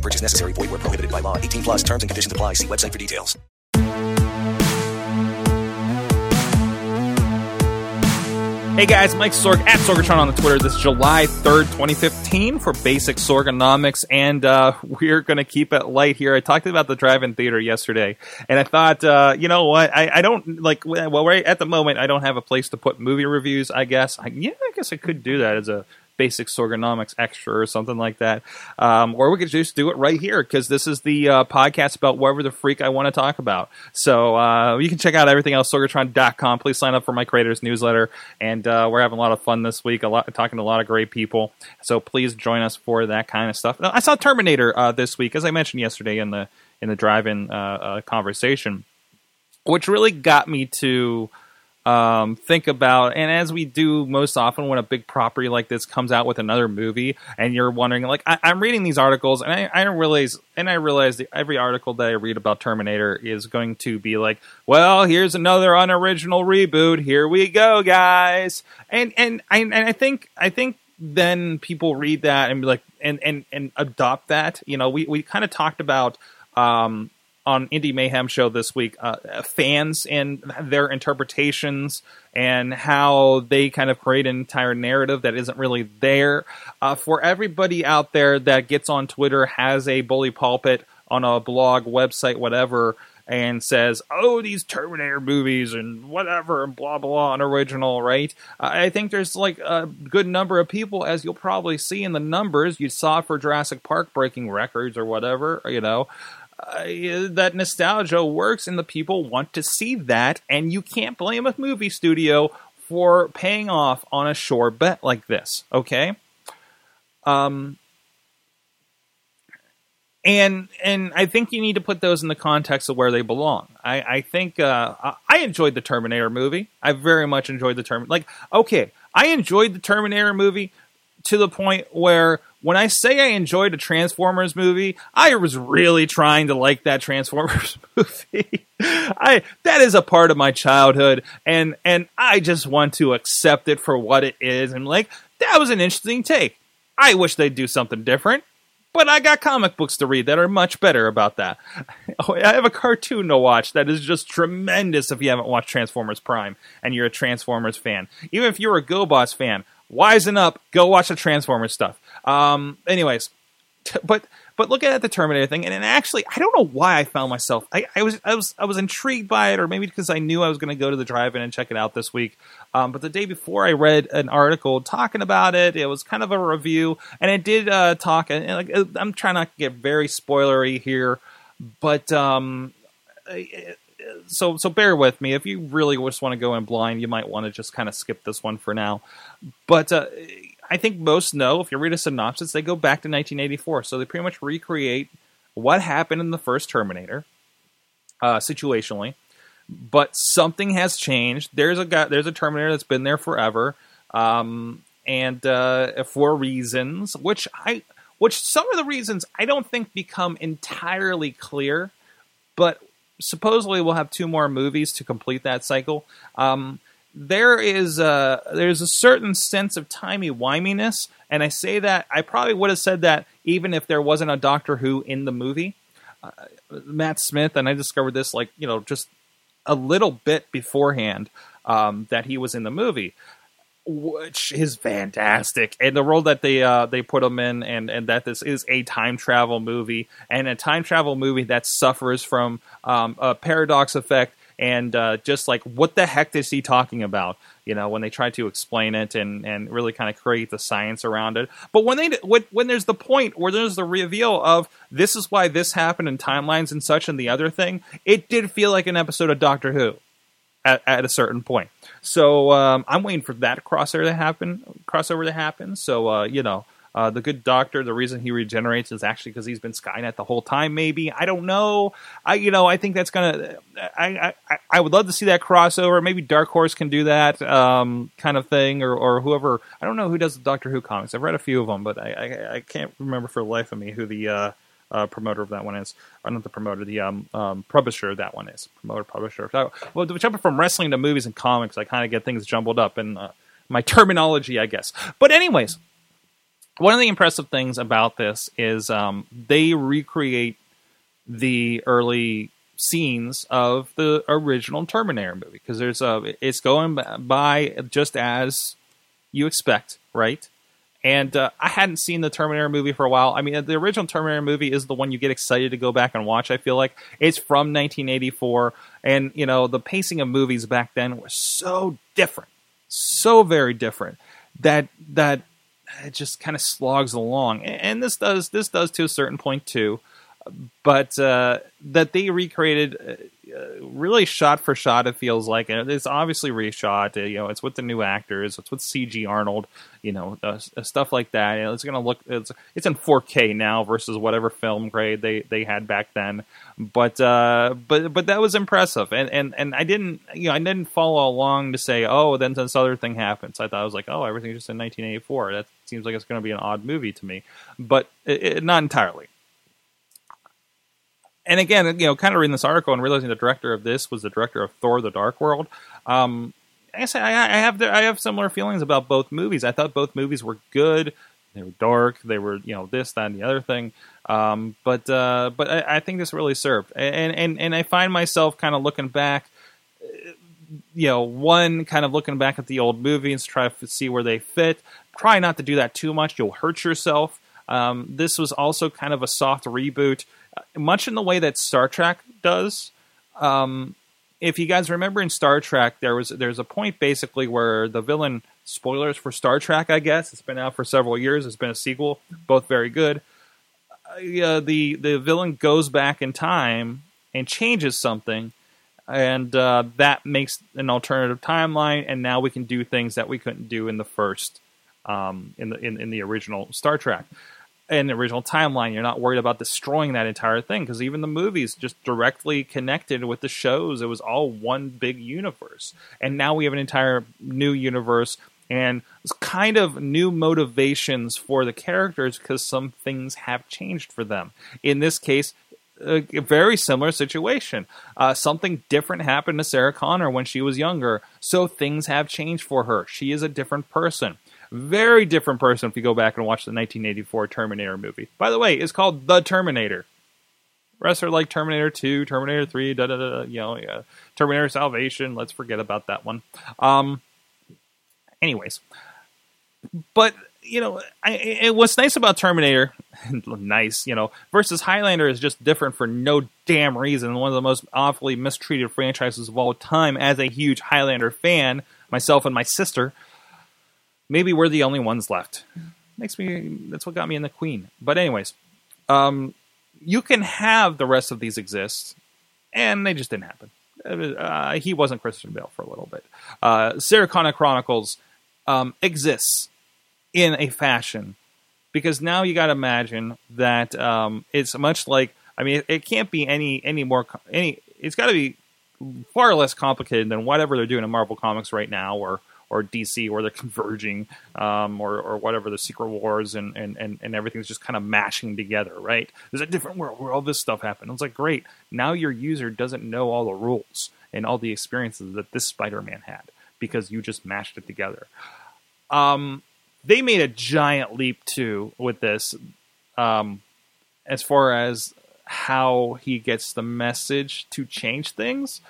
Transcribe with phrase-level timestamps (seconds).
[0.00, 0.52] Purchase necessary.
[0.52, 1.36] Void where prohibited by law.
[1.36, 2.54] 18 plus terms and conditions apply.
[2.54, 3.36] See website for details.
[8.80, 13.16] Hey guys, Mike Sorg at Sorgatron on the Twitter this July 3rd, 2015 for Basic
[13.16, 16.34] Sorganomics, and uh, we're going to keep it light here.
[16.34, 18.16] I talked about the drive-in theater yesterday,
[18.48, 21.66] and I thought, uh, you know what, I, I, don't, like, well, right at the
[21.66, 24.18] moment, I don't have a place to put movie reviews, I guess.
[24.18, 25.84] I, yeah, I guess I could do that as a
[26.20, 28.42] basic sorganomics extra or something like that.
[28.78, 31.96] Um, or we could just do it right here because this is the uh, podcast
[31.96, 33.70] about whatever the freak I want to talk about.
[33.94, 36.58] So uh, you can check out everything else, sorgatron.com.
[36.58, 38.10] Please sign up for my creators newsletter.
[38.38, 40.62] And uh, we're having a lot of fun this week, a lot, talking to a
[40.62, 41.54] lot of great people.
[41.84, 43.78] So please join us for that kind of stuff.
[43.80, 46.48] I saw Terminator uh, this week, as I mentioned yesterday in the
[46.82, 48.84] in the drive-in uh, uh, conversation,
[49.64, 51.30] which really got me to
[51.86, 55.86] um, think about, and as we do most often when a big property like this
[55.86, 59.50] comes out with another movie, and you're wondering, like, I, am reading these articles, and
[59.50, 63.16] I, I don't realize, and I realize that every article that I read about Terminator
[63.16, 67.02] is going to be like, well, here's another unoriginal reboot.
[67.02, 68.62] Here we go, guys.
[68.90, 72.82] And and I and I think I think then people read that and be like,
[73.00, 74.62] and and and adopt that.
[74.66, 76.18] You know, we we kind of talked about.
[76.56, 77.10] Um,
[77.50, 83.90] on Indie Mayhem show this week, uh, fans and their interpretations and how they kind
[83.90, 86.44] of create an entire narrative that isn't really there.
[86.80, 91.40] Uh, for everybody out there that gets on Twitter, has a bully pulpit on a
[91.40, 98.02] blog, website, whatever, and says, "Oh, these Terminator movies and whatever and blah blah unoriginal,"
[98.02, 98.34] right?
[98.58, 102.20] I think there's like a good number of people, as you'll probably see in the
[102.20, 106.08] numbers you saw for Jurassic Park breaking records or whatever, you know,
[106.62, 111.46] uh, that nostalgia works and the people want to see that and you can't blame
[111.46, 112.50] a movie studio
[112.88, 116.14] for paying off on a sure bet like this okay
[117.24, 117.76] um
[120.24, 123.22] and and I think you need to put those in the context of where they
[123.22, 123.68] belong.
[123.82, 124.94] I, I think uh,
[125.28, 126.68] I enjoyed the Terminator movie.
[126.82, 128.10] I very much enjoyed the Terminator.
[128.10, 130.72] Like, okay, I enjoyed the Terminator movie
[131.24, 136.06] to the point where when I say I enjoyed a Transformers movie, I was really
[136.06, 138.66] trying to like that Transformers movie.
[138.80, 143.68] I that is a part of my childhood and and I just want to accept
[143.68, 146.56] it for what it is and like that was an interesting take.
[146.96, 148.44] I wish they'd do something different.
[148.92, 151.58] But I got comic books to read that are much better about that.
[152.28, 155.70] Oh, I have a cartoon to watch that is just tremendous if you haven't watched
[155.70, 158.08] Transformers Prime and you're a Transformers fan.
[158.30, 162.00] Even if you're a GoBots fan, wisen up, go watch the Transformers stuff.
[162.24, 163.30] Um, anyways,
[163.84, 164.24] t- but
[164.56, 167.30] but looking at the Terminator thing, and, and actually, I don't know why I found
[167.30, 167.66] myself.
[167.72, 170.42] I, I, was I was I was intrigued by it, or maybe because I knew
[170.42, 172.38] I was going to go to the drive-in and check it out this week.
[172.74, 175.76] Um, but the day before, I read an article talking about it.
[175.76, 178.28] It was kind of a review, and it did uh, talk.
[178.28, 181.18] And, and like, I'm trying not to get very spoilery here,
[181.80, 182.74] but um,
[184.26, 185.34] so so bear with me.
[185.34, 187.88] If you really just want to go in blind, you might want to just kind
[187.88, 189.02] of skip this one for now.
[189.66, 190.06] But uh,
[190.70, 193.98] I think most know if you read a synopsis, they go back to 1984, so
[193.98, 195.08] they pretty much recreate
[195.54, 197.24] what happened in the first Terminator,
[198.22, 199.14] uh, situationally.
[199.68, 201.50] But something has changed.
[201.54, 203.76] There's a guy, there's a Terminator that's been there forever,
[204.12, 207.82] um, and uh, for reasons which I,
[208.18, 211.90] which some of the reasons I don't think become entirely clear,
[212.56, 212.80] but
[213.20, 216.04] supposedly we'll have two more movies to complete that cycle.
[216.36, 216.80] Um,
[217.14, 222.22] there is a there's a certain sense of timey wiminess, and I say that I
[222.22, 225.74] probably would have said that even if there wasn't a Doctor Who in the movie.
[226.22, 226.30] Uh,
[226.84, 229.08] Matt Smith, and I discovered this like you know just
[229.66, 231.30] a little bit beforehand
[231.64, 233.14] um, that he was in the movie
[233.86, 238.06] which is fantastic, and the role that they uh, they put him in, and and
[238.08, 242.60] that this is a time travel movie, and a time travel movie that suffers from
[242.84, 247.38] um, a paradox effect, and uh, just like what the heck is he talking about?
[247.64, 250.58] You know, when they try to explain it and and really kind of create the
[250.58, 254.42] science around it, but when they when, when there's the point where there's the reveal
[254.42, 258.28] of this is why this happened in timelines and such, and the other thing, it
[258.28, 259.96] did feel like an episode of Doctor Who
[260.64, 261.70] at, at a certain point.
[262.02, 264.80] So um, I'm waiting for that crossover to happen.
[264.86, 265.76] Crossover to happen.
[265.76, 269.46] So uh, you know, Uh, the good doctor, the reason he regenerates is actually because
[269.46, 270.74] he's been Skynet the whole time.
[270.74, 271.92] Maybe I don't know.
[272.26, 273.58] I you know I think that's gonna.
[273.96, 276.02] I I, I would love to see that crossover.
[276.02, 279.60] Maybe Dark Horse can do that um, kind of thing, or or whoever.
[279.80, 281.14] I don't know who does the Doctor Who comics.
[281.14, 283.70] I've read a few of them, but I I, I can't remember for the life
[283.70, 284.52] of me who the uh,
[284.90, 285.94] uh, promoter of that one is.
[286.24, 288.68] Or not the promoter, the um, um, publisher of that one is.
[288.80, 289.48] Promoter, publisher.
[289.52, 292.78] So, well, jumping from wrestling to movies and comics, I kind of get things jumbled
[292.78, 293.32] up in uh,
[293.68, 294.92] my terminology, I guess.
[295.18, 295.78] But anyways,
[296.78, 300.56] one of the impressive things about this is um, they recreate
[301.26, 308.16] the early scenes of the original Terminator movie because there's a it's going by just
[308.16, 308.76] as
[309.32, 310.48] you expect, right?
[311.02, 313.32] And uh, I hadn't seen the Terminator movie for a while.
[313.34, 316.14] I mean, the original Terminator movie is the one you get excited to go back
[316.14, 316.50] and watch.
[316.50, 321.18] I feel like it's from 1984, and you know the pacing of movies back then
[321.18, 322.50] was so different,
[322.88, 324.18] so very different
[324.60, 325.42] that that
[326.04, 329.64] it just kind of slogs along, and this does this does to a certain point
[329.66, 330.00] too.
[330.82, 336.50] But uh, that they recreated uh, really shot for shot, it feels like it's obviously
[336.50, 337.16] reshot.
[337.16, 339.66] Uh, you know, it's with the new actors, it's with CG Arnold,
[340.02, 341.58] you know, uh, stuff like that.
[341.58, 345.86] It's gonna look it's it's in 4K now versus whatever film grade they they had
[345.86, 346.44] back then.
[346.78, 350.58] But uh, but but that was impressive, and and and I didn't you know I
[350.58, 353.60] didn't follow along to say oh then this other thing happens.
[353.60, 355.52] I thought I was like oh everything's just in 1984.
[355.52, 357.42] That seems like it's going to be an odd movie to me,
[357.78, 359.26] but it, it, not entirely
[361.50, 364.08] and again, you know, kind of reading this article and realizing the director of this
[364.08, 365.66] was the director of Thor: The Dark World.
[366.06, 366.54] Um,
[366.94, 369.64] I, say I, have I have similar feelings about both movies.
[369.64, 371.12] I thought both movies were good.
[371.54, 372.22] They were dark.
[372.22, 373.92] They were you know this, that, and the other thing.
[374.26, 376.92] Um, but uh, but I, I, think this really served.
[376.94, 379.50] And and and I find myself kind of looking back.
[380.94, 384.22] You know, one kind of looking back at the old movies, try to see where
[384.22, 384.80] they fit.
[385.18, 386.38] Try not to do that too much.
[386.38, 387.39] You'll hurt yourself.
[387.70, 390.24] Um, this was also kind of a soft reboot
[390.76, 392.90] much in the way that Star Trek does.
[393.40, 393.94] Um,
[394.40, 398.00] if you guys remember in Star Trek, there was there's a point basically where the
[398.00, 399.90] villain spoilers for Star Trek.
[399.90, 401.46] I guess it's been out for several years.
[401.46, 403.20] It's been a sequel, both very good.
[404.10, 407.02] Uh, the the villain goes back in time
[407.32, 408.52] and changes something,
[409.06, 412.04] and uh, that makes an alternative timeline.
[412.08, 414.60] And now we can do things that we couldn't do in the first
[415.04, 417.26] um, in the in, in the original Star Trek
[417.90, 418.92] the original timeline.
[418.92, 423.24] You're not worried about destroying that entire thing because even the movies just directly connected
[423.24, 424.00] with the shows.
[424.00, 425.92] It was all one big universe.
[426.20, 428.36] And now we have an entire new universe
[428.70, 429.02] and
[429.40, 434.52] kind of new motivations for the characters because some things have changed for them.
[434.82, 435.52] In this case,
[436.00, 437.86] a very similar situation.
[438.16, 442.64] Uh, something different happened to Sarah Connor when she was younger, so things have changed
[442.64, 443.04] for her.
[443.08, 444.38] She is a different person.
[444.72, 448.28] Very different person if you go back and watch the 1984 Terminator movie.
[448.38, 450.06] By the way, it's called The Terminator.
[451.00, 454.02] Rest are like Terminator 2, Terminator 3, da da da, you know, yeah.
[454.36, 455.34] Terminator Salvation.
[455.34, 456.42] Let's forget about that one.
[456.78, 457.22] Um,
[458.42, 458.80] anyways,
[460.14, 462.92] but you know, I, it, what's nice about Terminator,
[463.46, 467.34] nice, you know, versus Highlander is just different for no damn reason.
[467.34, 470.16] One of the most awfully mistreated franchises of all time.
[470.16, 473.12] As a huge Highlander fan, myself and my sister,
[474.30, 475.64] maybe we're the only ones left.
[476.16, 477.90] Makes me that's what got me in the Queen.
[478.00, 478.54] But anyways,
[479.08, 479.54] um,
[480.00, 482.16] you can have the rest of these exist,
[482.72, 483.70] and they just didn't happen.
[484.02, 486.24] Uh, he wasn't Christian Bale for a little bit.
[486.62, 488.16] Uh, Sarah Connor Chronicles
[488.66, 489.68] um, exists
[490.32, 491.36] in a fashion
[491.92, 496.04] because now you got to imagine that um, it's much like I mean it, it,
[496.04, 498.56] can't be any any more any it's got to be
[499.34, 503.28] far less complicated than whatever they're doing in Marvel Comics right now or or DC
[503.28, 507.68] where they're converging um, or, or whatever the Secret Wars and, and, and, and everything's
[507.68, 509.30] just kind of mashing together, right?
[509.50, 511.10] There's a different world where all this stuff happened.
[511.10, 511.64] It's like, great.
[511.90, 516.00] Now your user doesn't know all the rules and all the experiences that this Spider
[516.00, 516.42] Man had
[516.78, 518.26] because you just mashed it together.
[519.10, 519.62] Um,
[520.04, 522.54] they made a giant leap too with this
[523.18, 523.62] um,
[524.24, 525.12] as far as
[525.44, 528.80] how he gets the message to change things.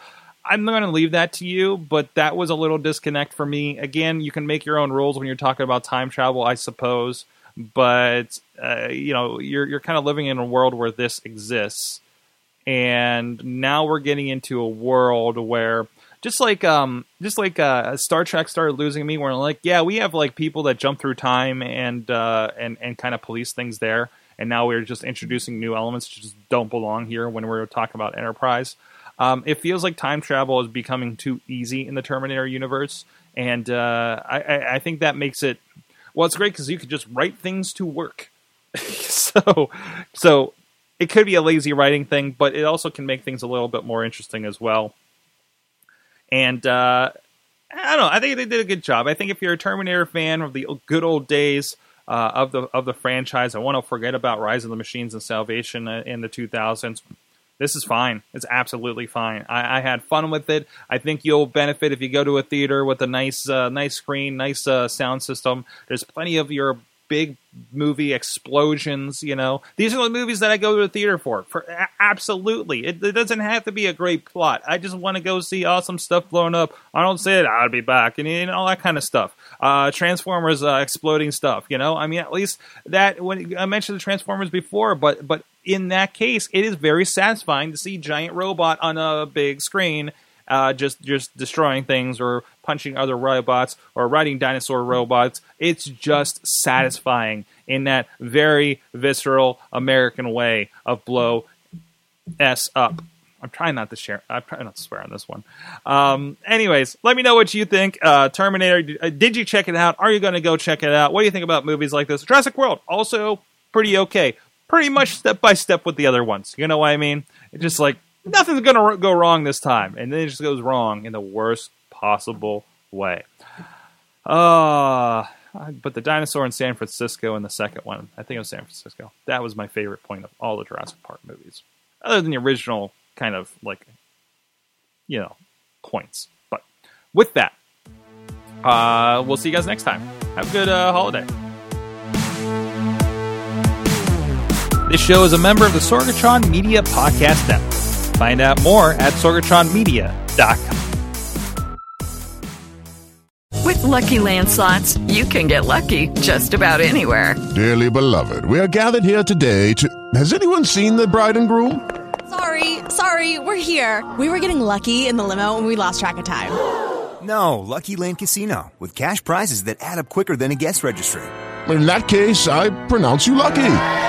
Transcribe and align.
I'm 0.45 0.65
going 0.65 0.83
to 0.83 0.89
leave 0.89 1.13
that 1.13 1.35
to 1.35 1.47
you, 1.47 1.77
but 1.77 2.15
that 2.15 2.37
was 2.37 2.51
a 2.51 2.55
little 2.55 2.79
disconnect 2.79 3.35
for 3.35 3.45
me. 3.45 3.79
Again, 3.79 4.21
you 4.21 4.31
can 4.31 4.47
make 4.47 4.65
your 4.65 4.79
own 4.79 4.93
rules 4.93 5.19
when 5.19 5.27
you're 5.27 5.37
talking 5.37 5.65
about 5.65 5.85
time 5.85 6.11
travel, 6.11 6.43
I 6.43 6.55
suppose, 6.55 7.27
but 7.57 8.39
uh, 8.61 8.89
you 8.91 9.13
know, 9.13 9.39
you're 9.39 9.67
you're 9.67 9.81
kind 9.81 9.99
of 9.99 10.05
living 10.05 10.27
in 10.27 10.39
a 10.39 10.45
world 10.45 10.75
where 10.75 10.91
this 10.91 11.21
exists, 11.25 12.01
and 12.67 13.43
now 13.45 13.85
we're 13.85 14.01
getting 14.01 14.29
into 14.29 14.61
a 14.61 14.69
world 14.69 15.37
where 15.37 15.87
just 16.23 16.41
like 16.41 16.65
um 16.65 17.05
just 17.21 17.39
like 17.39 17.59
uh, 17.59 17.97
Star 17.97 18.25
Trek 18.25 18.49
started 18.49 18.75
losing 18.75 19.07
me, 19.07 19.19
where 19.19 19.35
like 19.35 19.61
yeah, 19.63 19.83
we 19.83 19.97
have 19.97 20.15
like 20.15 20.37
people 20.37 20.65
that 20.65 20.79
jump 20.79 21.01
through 21.01 21.15
time 21.15 21.63
and 21.63 22.11
uh, 22.11 22.51
and 22.59 22.77
and 22.81 22.97
kind 22.97 23.15
of 23.15 23.23
police 23.23 23.53
things 23.53 23.79
there, 23.79 24.11
and 24.39 24.49
now 24.49 24.67
we're 24.67 24.83
just 24.83 25.05
introducing 25.05 25.61
new 25.61 25.75
elements 25.75 26.09
that 26.09 26.21
just 26.21 26.37
don't 26.49 26.71
belong 26.71 27.07
here 27.07 27.29
when 27.29 27.47
we're 27.47 27.67
talking 27.67 27.95
about 27.95 28.17
Enterprise. 28.17 28.77
Um, 29.21 29.43
it 29.45 29.61
feels 29.61 29.85
like 29.85 29.97
time 29.97 30.23
travel 30.23 30.61
is 30.63 30.67
becoming 30.67 31.15
too 31.15 31.43
easy 31.47 31.87
in 31.87 31.95
the 31.95 32.01
Terminator 32.01 32.47
universe, 32.47 33.05
and 33.37 33.69
uh, 33.69 34.23
I, 34.25 34.77
I, 34.77 34.79
think 34.79 35.01
that 35.01 35.15
makes 35.15 35.43
it 35.43 35.61
Well, 36.15 36.25
it's 36.25 36.37
great 36.37 36.55
because 36.55 36.71
you 36.71 36.79
could 36.79 36.89
just 36.89 37.07
write 37.13 37.37
things 37.39 37.75
to 37.75 37.85
work. 37.85 38.31
so, 38.77 39.69
so 40.15 40.55
it 40.99 41.11
could 41.11 41.27
be 41.27 41.35
a 41.35 41.43
lazy 41.43 41.75
writing 41.75 42.07
thing, 42.07 42.35
but 42.37 42.55
it 42.55 42.65
also 42.65 42.89
can 42.89 43.05
make 43.05 43.23
things 43.23 43.43
a 43.43 43.47
little 43.47 43.69
bit 43.69 43.85
more 43.85 44.05
interesting 44.05 44.47
as 44.47 44.59
well. 44.59 44.95
And 46.33 46.67
uh, 46.67 47.11
I 47.71 47.97
don't 47.97 48.01
know. 48.01 48.09
I 48.11 48.21
think 48.21 48.37
they 48.37 48.47
did 48.47 48.61
a 48.61 48.65
good 48.65 48.83
job. 48.83 49.07
I 49.07 49.13
think 49.13 49.31
if 49.31 49.43
you're 49.43 49.53
a 49.53 49.59
Terminator 49.59 50.07
fan 50.07 50.41
of 50.41 50.55
the 50.55 50.67
good 50.87 51.05
old 51.05 51.27
days 51.27 51.77
uh, 52.09 52.33
of 52.35 52.53
the 52.53 52.63
of 52.73 52.87
the 52.87 52.95
franchise, 52.95 53.55
I 53.55 53.59
want 53.59 53.77
to 53.77 53.87
forget 53.87 54.15
about 54.15 54.41
Rise 54.41 54.65
of 54.65 54.71
the 54.71 54.77
Machines 54.77 55.13
and 55.13 55.23
Salvation 55.23 55.89
uh, 55.89 56.03
in 56.07 56.23
the 56.23 56.29
2000s. 56.29 57.03
This 57.61 57.77
is 57.77 57.85
fine. 57.85 58.23
It's 58.33 58.47
absolutely 58.51 59.07
fine. 59.07 59.45
I, 59.47 59.77
I 59.77 59.81
had 59.83 60.03
fun 60.03 60.31
with 60.31 60.49
it. 60.49 60.67
I 60.89 60.97
think 60.97 61.27
you'll 61.27 61.45
benefit 61.45 61.93
if 61.93 62.01
you 62.01 62.09
go 62.09 62.25
to 62.25 62.39
a 62.39 62.43
theater 62.43 62.87
with 62.87 63.03
a 63.03 63.07
nice, 63.07 63.49
uh, 63.51 63.69
nice 63.69 63.95
screen, 63.95 64.39
nice 64.39 64.67
uh, 64.67 64.89
sound 64.89 65.23
system. 65.23 65.67
There's 65.87 66.03
plenty 66.03 66.39
of 66.39 66.51
your 66.51 66.79
big 67.11 67.37
movie 67.71 68.15
explosions. 68.15 69.23
You 69.23 69.37
know, 69.37 69.61
these 69.77 69.93
are 69.93 70.03
the 70.03 70.09
movies 70.09 70.41
that 70.41 70.51
I 70.51 70.57
go 70.57 70.77
to 70.77 70.83
the 70.83 70.89
theater 70.89 71.19
for. 71.19 71.43
For 71.43 71.67
absolutely, 71.99 72.87
it, 72.87 73.03
it 73.03 73.13
doesn't 73.13 73.41
have 73.41 73.65
to 73.65 73.73
be 73.73 73.85
a 73.85 73.93
great 73.93 74.25
plot. 74.25 74.63
I 74.67 74.79
just 74.79 74.97
want 74.97 75.19
to 75.19 75.23
go 75.23 75.41
see 75.41 75.67
awesome 75.67 75.99
stuff 75.99 76.31
blowing 76.31 76.55
up. 76.55 76.73
I 76.95 77.03
don't 77.03 77.19
say 77.19 77.41
it. 77.41 77.47
I'll 77.47 77.69
be 77.69 77.83
back, 77.83 78.17
and, 78.17 78.27
and 78.27 78.51
all 78.51 78.67
that 78.69 78.81
kind 78.81 78.97
of 78.97 79.05
stuff. 79.05 79.37
Uh, 79.61 79.91
Transformers 79.91 80.63
uh, 80.63 80.77
exploding 80.77 81.31
stuff. 81.31 81.67
You 81.69 81.77
know, 81.77 81.95
I 81.95 82.07
mean, 82.07 82.21
at 82.21 82.33
least 82.33 82.59
that 82.87 83.21
when 83.21 83.55
I 83.59 83.67
mentioned 83.67 83.97
the 83.97 84.03
Transformers 84.03 84.49
before, 84.49 84.95
but 84.95 85.27
but 85.27 85.45
in 85.65 85.89
that 85.89 86.15
case, 86.15 86.49
it 86.53 86.65
is 86.65 86.75
very 86.75 87.05
satisfying 87.05 87.71
to 87.73 87.77
see 87.79 87.99
giant 87.99 88.35
robot 88.35 88.79
on 88.81 88.99
a 88.99 89.27
big 89.27 89.61
screen. 89.61 90.13
Uh, 90.49 90.73
just 90.73 91.01
just 91.01 91.37
destroying 91.37 91.85
things 91.85 92.21
or 92.21 92.43
punching 92.65 92.97
other 92.97 93.17
robots 93.17 93.77
or 93.95 94.09
riding 94.09 94.37
dinosaur 94.37 94.83
robots. 94.83 95.41
It's 95.61 95.85
just 95.85 96.45
satisfying 96.45 97.45
in 97.69 97.85
that 97.85 98.09
very 98.19 98.83
visceral 98.93 99.61
American 99.73 100.33
way 100.33 100.71
of 100.85 101.05
blow 101.05 101.45
s 102.41 102.69
up. 102.75 103.01
I'm 103.43 103.51
trying 103.51 103.77
not 103.77 103.91
to 103.91 103.97
share. 103.97 104.23
I'm 104.29 104.43
trying 104.43 104.65
not 104.65 104.75
to 104.75 104.83
swear 104.83 105.03
on 105.03 105.11
this 105.11 105.29
one. 105.29 105.45
Um, 105.87 106.37
anyways, 106.45 106.97
let 107.05 107.17
me 107.17 107.23
know 107.23 107.37
what 107.37 107.55
you 107.55 107.65
think. 107.65 107.99
Uh, 108.03 108.29
Terminator. 108.29 108.99
uh, 109.01 109.09
Did 109.09 109.37
you 109.37 109.45
check 109.45 109.69
it 109.69 109.77
out? 109.77 109.97
Are 109.99 110.11
you 110.11 110.19
going 110.21 110.35
to 110.35 110.41
go 110.41 110.57
check 110.57 110.83
it 110.83 110.93
out? 110.93 111.13
What 111.13 111.21
do 111.21 111.27
you 111.27 111.31
think 111.31 111.45
about 111.45 111.65
movies 111.65 111.93
like 111.93 112.09
this? 112.09 112.23
Jurassic 112.25 112.59
World 112.59 112.81
also 112.89 113.41
pretty 113.73 113.97
okay. 113.97 114.37
Pretty 114.71 114.89
much 114.89 115.17
step 115.17 115.41
by 115.41 115.55
step 115.55 115.85
with 115.85 115.97
the 115.97 116.07
other 116.07 116.23
ones. 116.23 116.55
You 116.57 116.69
know 116.69 116.79
what 116.79 116.91
I 116.91 116.97
mean? 116.97 117.25
It's 117.51 117.61
just 117.61 117.81
like 117.81 117.97
nothing's 118.25 118.63
to 118.63 118.97
go 118.97 119.13
wrong 119.13 119.43
this 119.43 119.59
time, 119.59 119.97
and 119.99 120.13
then 120.13 120.21
it 120.21 120.27
just 120.29 120.41
goes 120.41 120.61
wrong 120.61 121.07
in 121.07 121.13
the 121.13 121.21
worst 121.21 121.71
possible 121.91 122.65
way. 122.93 123.25
Uh, 124.25 125.25
but 125.83 125.95
the 125.95 126.01
dinosaur 126.01 126.47
in 126.47 126.53
San 126.53 126.77
Francisco 126.77 127.35
in 127.35 127.43
the 127.43 127.51
second 127.51 127.85
one, 127.85 128.11
I 128.17 128.23
think 128.23 128.37
it 128.37 128.39
was 128.39 128.49
San 128.49 128.61
Francisco. 128.61 129.11
That 129.27 129.43
was 129.43 129.57
my 129.57 129.67
favorite 129.67 130.05
point 130.05 130.23
of 130.23 130.31
all 130.39 130.57
the 130.57 130.65
Jurassic 130.65 131.03
Park 131.03 131.19
movies, 131.25 131.63
other 132.03 132.21
than 132.23 132.31
the 132.31 132.37
original 132.37 132.93
kind 133.17 133.35
of 133.35 133.53
like, 133.65 133.85
you 135.09 135.19
know, 135.19 135.35
points. 135.83 136.29
But 136.49 136.63
with 137.13 137.35
that, 137.35 137.55
uh, 138.63 139.25
we'll 139.27 139.37
see 139.37 139.49
you 139.49 139.55
guys 139.57 139.67
next 139.67 139.83
time. 139.83 140.01
Have 140.37 140.49
a 140.49 140.53
good 140.53 140.69
uh, 140.69 140.93
holiday. 140.93 141.27
This 144.91 145.01
show 145.01 145.23
is 145.23 145.33
a 145.35 145.39
member 145.39 145.65
of 145.67 145.73
the 145.73 145.79
Sorgatron 145.79 146.51
Media 146.51 146.83
Podcast 146.83 147.49
Network. 147.49 148.17
Find 148.17 148.41
out 148.41 148.61
more 148.63 148.91
at 148.95 149.13
sorgatronmedia.com. 149.13 150.77
With 153.65 153.81
Lucky 153.85 154.19
Land 154.19 154.49
slots, 154.49 154.97
you 155.07 155.25
can 155.25 155.47
get 155.47 155.65
lucky 155.65 156.09
just 156.23 156.55
about 156.55 156.81
anywhere. 156.81 157.37
Dearly 157.55 157.89
beloved, 157.89 158.47
we 158.47 158.59
are 158.59 158.67
gathered 158.67 159.05
here 159.05 159.23
today 159.23 159.75
to. 159.75 159.89
Has 160.15 160.33
anyone 160.33 160.65
seen 160.65 160.97
the 160.97 161.07
bride 161.07 161.37
and 161.37 161.47
groom? 161.47 161.89
Sorry, 162.29 162.81
sorry, 162.89 163.39
we're 163.39 163.55
here. 163.55 164.05
We 164.19 164.29
were 164.29 164.41
getting 164.41 164.61
lucky 164.61 165.07
in 165.07 165.17
the 165.17 165.23
limo 165.23 165.57
and 165.57 165.69
we 165.69 165.77
lost 165.77 166.01
track 166.01 166.17
of 166.17 166.25
time. 166.25 166.51
No, 167.25 167.61
Lucky 167.61 167.95
Land 167.95 168.19
Casino, 168.19 168.73
with 168.81 168.97
cash 168.97 169.23
prizes 169.23 169.65
that 169.65 169.77
add 169.81 170.01
up 170.01 170.09
quicker 170.09 170.35
than 170.35 170.51
a 170.51 170.57
guest 170.57 170.83
registry. 170.83 171.23
In 171.69 171.87
that 171.87 172.09
case, 172.09 172.49
I 172.49 172.71
pronounce 172.89 173.29
you 173.29 173.37
lucky. 173.37 174.09